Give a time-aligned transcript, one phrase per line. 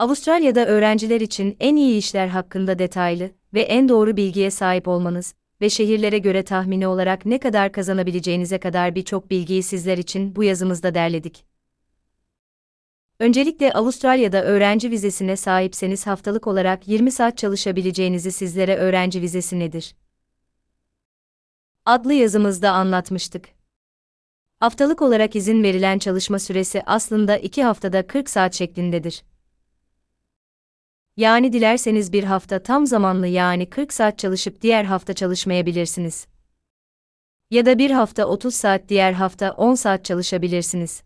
[0.00, 5.70] Avustralya'da öğrenciler için en iyi işler hakkında detaylı ve en doğru bilgiye sahip olmanız ve
[5.70, 11.44] şehirlere göre tahmini olarak ne kadar kazanabileceğinize kadar birçok bilgiyi sizler için bu yazımızda derledik.
[13.18, 19.94] Öncelikle Avustralya'da öğrenci vizesine sahipseniz haftalık olarak 20 saat çalışabileceğinizi sizlere öğrenci vizesi nedir?
[21.84, 23.48] adlı yazımızda anlatmıştık.
[24.60, 29.22] Haftalık olarak izin verilen çalışma süresi aslında 2 haftada 40 saat şeklindedir.
[31.20, 36.26] Yani dilerseniz bir hafta tam zamanlı yani 40 saat çalışıp diğer hafta çalışmayabilirsiniz.
[37.50, 41.02] Ya da bir hafta 30 saat diğer hafta 10 saat çalışabilirsiniz.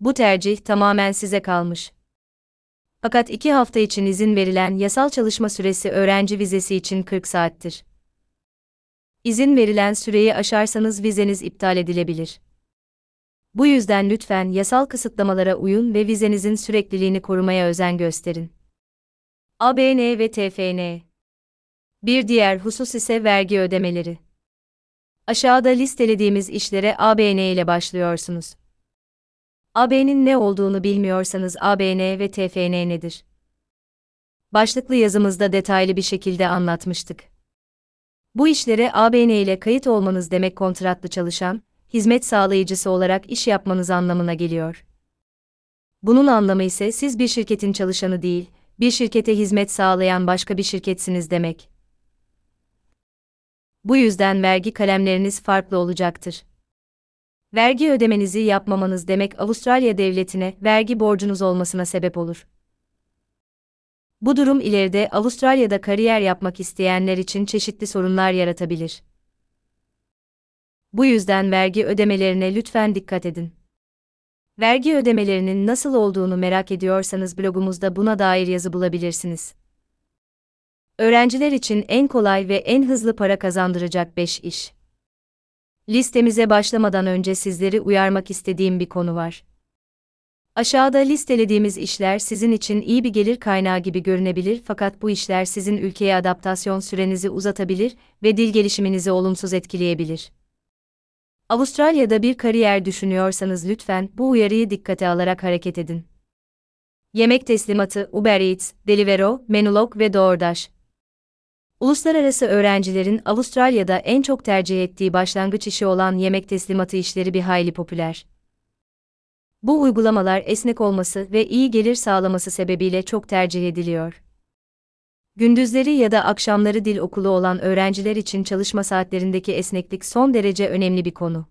[0.00, 1.92] Bu tercih tamamen size kalmış.
[3.02, 7.84] Fakat iki hafta için izin verilen yasal çalışma süresi öğrenci vizesi için 40 saattir.
[9.24, 12.40] İzin verilen süreyi aşarsanız vizeniz iptal edilebilir.
[13.54, 18.63] Bu yüzden lütfen yasal kısıtlamalara uyun ve vizenizin sürekliliğini korumaya özen gösterin.
[19.64, 21.06] ABN ve TFN
[22.02, 24.18] Bir diğer husus ise vergi ödemeleri.
[25.26, 28.54] Aşağıda listelediğimiz işlere ABN ile başlıyorsunuz.
[29.74, 33.24] AB'nin ne olduğunu bilmiyorsanız ABN ve TFN nedir?
[34.52, 37.24] Başlıklı yazımızda detaylı bir şekilde anlatmıştık.
[38.34, 44.34] Bu işlere ABN ile kayıt olmanız demek kontratlı çalışan, hizmet sağlayıcısı olarak iş yapmanız anlamına
[44.34, 44.86] geliyor.
[46.02, 51.30] Bunun anlamı ise siz bir şirketin çalışanı değil, bir şirkete hizmet sağlayan başka bir şirketsiniz
[51.30, 51.68] demek.
[53.84, 56.44] Bu yüzden vergi kalemleriniz farklı olacaktır.
[57.54, 62.46] Vergi ödemenizi yapmamanız demek Avustralya devletine vergi borcunuz olmasına sebep olur.
[64.20, 69.02] Bu durum ileride Avustralya'da kariyer yapmak isteyenler için çeşitli sorunlar yaratabilir.
[70.92, 73.63] Bu yüzden vergi ödemelerine lütfen dikkat edin.
[74.60, 79.54] Vergi ödemelerinin nasıl olduğunu merak ediyorsanız blogumuzda buna dair yazı bulabilirsiniz.
[80.98, 84.72] Öğrenciler için en kolay ve en hızlı para kazandıracak 5 iş.
[85.88, 89.44] Listemize başlamadan önce sizleri uyarmak istediğim bir konu var.
[90.54, 95.76] Aşağıda listelediğimiz işler sizin için iyi bir gelir kaynağı gibi görünebilir fakat bu işler sizin
[95.76, 100.30] ülkeye adaptasyon sürenizi uzatabilir ve dil gelişiminizi olumsuz etkileyebilir.
[101.48, 106.04] Avustralya'da bir kariyer düşünüyorsanız lütfen bu uyarıyı dikkate alarak hareket edin.
[107.12, 110.70] Yemek teslimatı, Uber Eats, Deliveroo, Menulog ve DoorDash.
[111.80, 117.72] Uluslararası öğrencilerin Avustralya'da en çok tercih ettiği başlangıç işi olan yemek teslimatı işleri bir hayli
[117.72, 118.26] popüler.
[119.62, 124.22] Bu uygulamalar esnek olması ve iyi gelir sağlaması sebebiyle çok tercih ediliyor.
[125.36, 131.04] Gündüzleri ya da akşamları dil okulu olan öğrenciler için çalışma saatlerindeki esneklik son derece önemli
[131.04, 131.46] bir konu.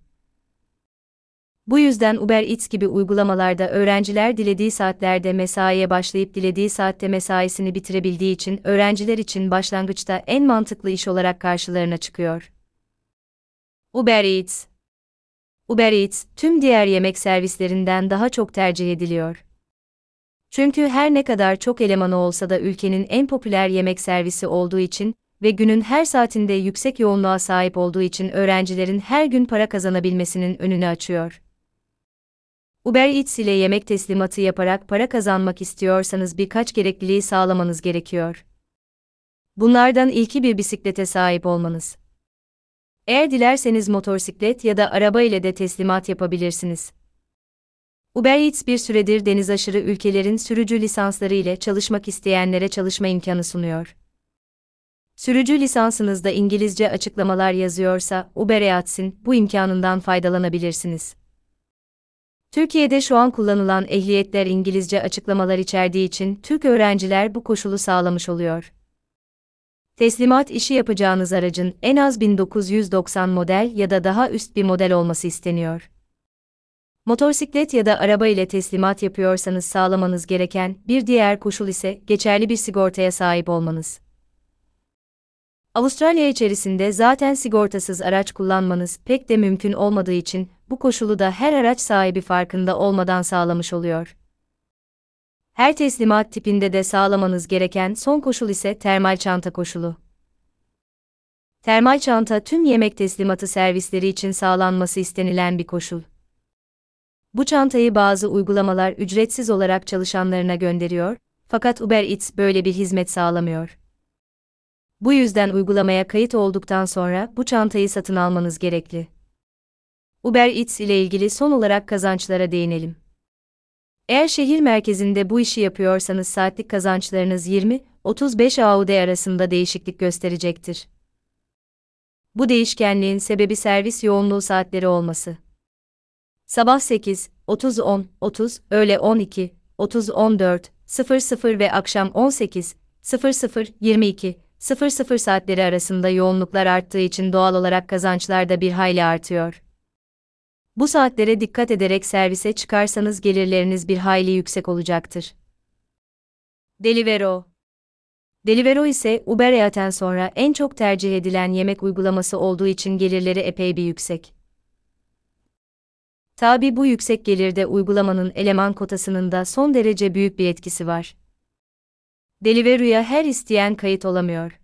[1.67, 8.33] Bu yüzden Uber Eats gibi uygulamalarda öğrenciler dilediği saatlerde mesaiye başlayıp dilediği saatte mesaisini bitirebildiği
[8.33, 12.51] için öğrenciler için başlangıçta en mantıklı iş olarak karşılarına çıkıyor.
[13.93, 14.65] Uber Eats
[15.67, 19.45] Uber Eats, tüm diğer yemek servislerinden daha çok tercih ediliyor.
[20.55, 25.15] Çünkü her ne kadar çok elemanı olsa da ülkenin en popüler yemek servisi olduğu için
[25.41, 30.87] ve günün her saatinde yüksek yoğunluğa sahip olduğu için öğrencilerin her gün para kazanabilmesinin önünü
[30.87, 31.41] açıyor.
[32.85, 38.45] Uber Eats ile yemek teslimatı yaparak para kazanmak istiyorsanız birkaç gerekliliği sağlamanız gerekiyor.
[39.57, 41.97] Bunlardan ilki bir bisiklete sahip olmanız.
[43.07, 46.91] Eğer dilerseniz motosiklet ya da araba ile de teslimat yapabilirsiniz.
[48.15, 53.95] Uber Eats bir süredir deniz aşırı ülkelerin sürücü lisansları ile çalışmak isteyenlere çalışma imkanı sunuyor.
[55.15, 61.15] Sürücü lisansınızda İngilizce açıklamalar yazıyorsa Uber Eats'in bu imkanından faydalanabilirsiniz.
[62.51, 68.73] Türkiye'de şu an kullanılan ehliyetler İngilizce açıklamalar içerdiği için Türk öğrenciler bu koşulu sağlamış oluyor.
[69.95, 75.27] Teslimat işi yapacağınız aracın en az 1990 model ya da daha üst bir model olması
[75.27, 75.92] isteniyor.
[77.05, 82.55] Motorsiklet ya da araba ile teslimat yapıyorsanız sağlamanız gereken bir diğer koşul ise geçerli bir
[82.55, 83.99] sigortaya sahip olmanız.
[85.75, 91.53] Avustralya içerisinde zaten sigortasız araç kullanmanız pek de mümkün olmadığı için bu koşulu da her
[91.53, 94.17] araç sahibi farkında olmadan sağlamış oluyor.
[95.53, 99.95] Her teslimat tipinde de sağlamanız gereken son koşul ise termal çanta koşulu.
[101.61, 106.01] Termal çanta tüm yemek teslimatı servisleri için sağlanması istenilen bir koşul.
[107.33, 113.79] Bu çantayı bazı uygulamalar ücretsiz olarak çalışanlarına gönderiyor, fakat Uber Eats böyle bir hizmet sağlamıyor.
[115.01, 119.07] Bu yüzden uygulamaya kayıt olduktan sonra bu çantayı satın almanız gerekli.
[120.23, 122.95] Uber Eats ile ilgili son olarak kazançlara değinelim.
[124.09, 130.87] Eğer şehir merkezinde bu işi yapıyorsanız saatlik kazançlarınız 20-35 AUD arasında değişiklik gösterecektir.
[132.35, 135.42] Bu değişkenliğin sebebi servis yoğunluğu saatleri olması.
[136.45, 144.39] Sabah 8, 30 10, 30, öğle 12, 30 14, 00 ve akşam 18, 00, 22,
[144.59, 149.61] 00 saatleri arasında yoğunluklar arttığı için doğal olarak kazançlar da bir hayli artıyor.
[150.75, 155.33] Bu saatlere dikkat ederek servise çıkarsanız gelirleriniz bir hayli yüksek olacaktır.
[156.79, 157.45] Delivero
[158.47, 163.77] Delivero ise Uber Eaten sonra en çok tercih edilen yemek uygulaması olduğu için gelirleri epey
[163.77, 164.42] bir yüksek.
[166.43, 171.15] Tabi bu yüksek gelirde uygulamanın eleman kotasının da son derece büyük bir etkisi var.
[172.41, 174.59] Deliveroo'ya her isteyen kayıt olamıyor.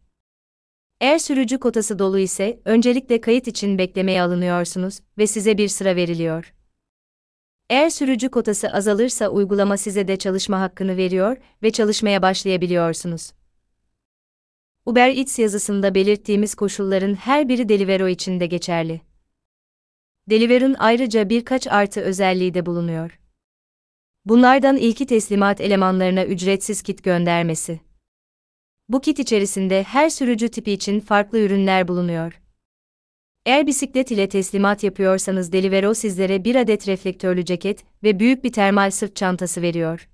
[1.01, 6.53] Eğer sürücü kotası dolu ise öncelikle kayıt için beklemeye alınıyorsunuz ve size bir sıra veriliyor.
[7.69, 13.31] Eğer sürücü kotası azalırsa uygulama size de çalışma hakkını veriyor ve çalışmaya başlayabiliyorsunuz.
[14.85, 19.08] Uber Eats yazısında belirttiğimiz koşulların her biri Deliveroo için de geçerli.
[20.29, 23.19] Deliveroo'nun ayrıca birkaç artı özelliği de bulunuyor.
[24.25, 27.79] Bunlardan ilki teslimat elemanlarına ücretsiz kit göndermesi.
[28.89, 32.41] Bu kit içerisinde her sürücü tipi için farklı ürünler bulunuyor.
[33.45, 38.91] Eğer bisiklet ile teslimat yapıyorsanız Deliveroo sizlere bir adet reflektörlü ceket ve büyük bir termal
[38.91, 40.09] sırt çantası veriyor.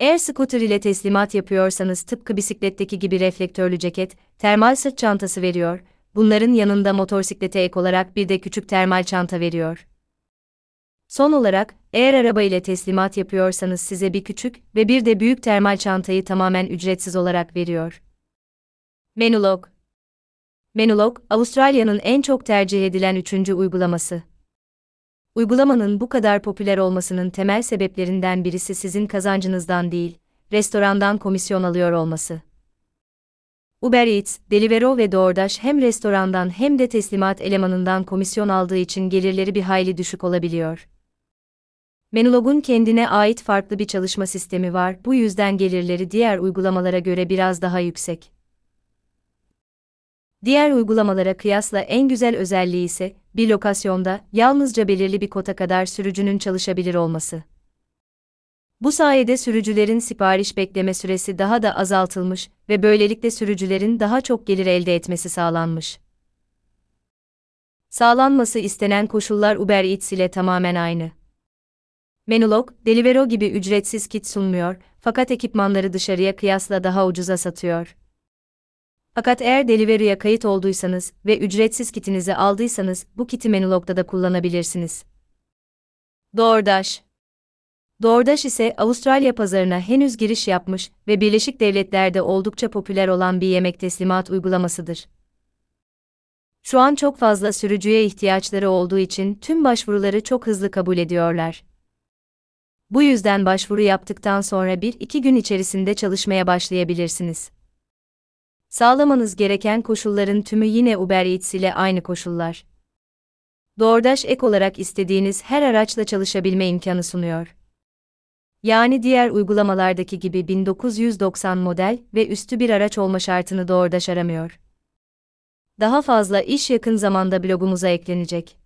[0.00, 5.80] Eğer scooter ile teslimat yapıyorsanız tıpkı bisikletteki gibi reflektörlü ceket, termal sırt çantası veriyor.
[6.14, 9.86] Bunların yanında motosiklete ek olarak bir de küçük termal çanta veriyor.
[11.08, 15.76] Son olarak, eğer araba ile teslimat yapıyorsanız size bir küçük ve bir de büyük termal
[15.76, 18.02] çantayı tamamen ücretsiz olarak veriyor.
[19.16, 19.66] Menulog
[20.74, 24.22] Menulog, Avustralya'nın en çok tercih edilen üçüncü uygulaması.
[25.34, 30.18] Uygulamanın bu kadar popüler olmasının temel sebeplerinden birisi sizin kazancınızdan değil,
[30.52, 32.40] restorandan komisyon alıyor olması.
[33.82, 39.54] Uber Eats, Deliveroo ve DoorDash hem restorandan hem de teslimat elemanından komisyon aldığı için gelirleri
[39.54, 40.88] bir hayli düşük olabiliyor.
[42.12, 47.62] Menulog'un kendine ait farklı bir çalışma sistemi var, bu yüzden gelirleri diğer uygulamalara göre biraz
[47.62, 48.32] daha yüksek.
[50.44, 56.38] Diğer uygulamalara kıyasla en güzel özelliği ise, bir lokasyonda yalnızca belirli bir kota kadar sürücünün
[56.38, 57.42] çalışabilir olması.
[58.80, 64.66] Bu sayede sürücülerin sipariş bekleme süresi daha da azaltılmış ve böylelikle sürücülerin daha çok gelir
[64.66, 66.00] elde etmesi sağlanmış.
[67.90, 71.10] Sağlanması istenen koşullar Uber Eats ile tamamen aynı.
[72.26, 77.96] Menulog, Deliveroo gibi ücretsiz kit sunmuyor, fakat ekipmanları dışarıya kıyasla daha ucuza satıyor.
[79.14, 85.04] Fakat eğer Deliveroo'ya kayıt olduysanız ve ücretsiz kitinizi aldıysanız bu kiti Menulog'da da kullanabilirsiniz.
[86.36, 87.09] DoorDash
[88.02, 93.80] DoorDash ise Avustralya pazarına henüz giriş yapmış ve Birleşik Devletler'de oldukça popüler olan bir yemek
[93.80, 95.08] teslimat uygulamasıdır.
[96.62, 101.64] Şu an çok fazla sürücüye ihtiyaçları olduğu için tüm başvuruları çok hızlı kabul ediyorlar.
[102.90, 107.50] Bu yüzden başvuru yaptıktan sonra 1-2 gün içerisinde çalışmaya başlayabilirsiniz.
[108.68, 112.64] Sağlamanız gereken koşulların tümü yine Uber Eats ile aynı koşullar.
[113.78, 117.59] DoorDash ek olarak istediğiniz her araçla çalışabilme imkanı sunuyor.
[118.62, 124.60] Yani diğer uygulamalardaki gibi 1990 model ve üstü bir araç olma şartını DoorDash aramıyor.
[125.80, 128.56] Daha fazla iş yakın zamanda blogumuza eklenecek.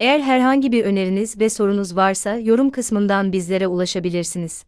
[0.00, 4.64] Eğer herhangi bir öneriniz ve sorunuz varsa yorum kısmından bizlere ulaşabilirsiniz.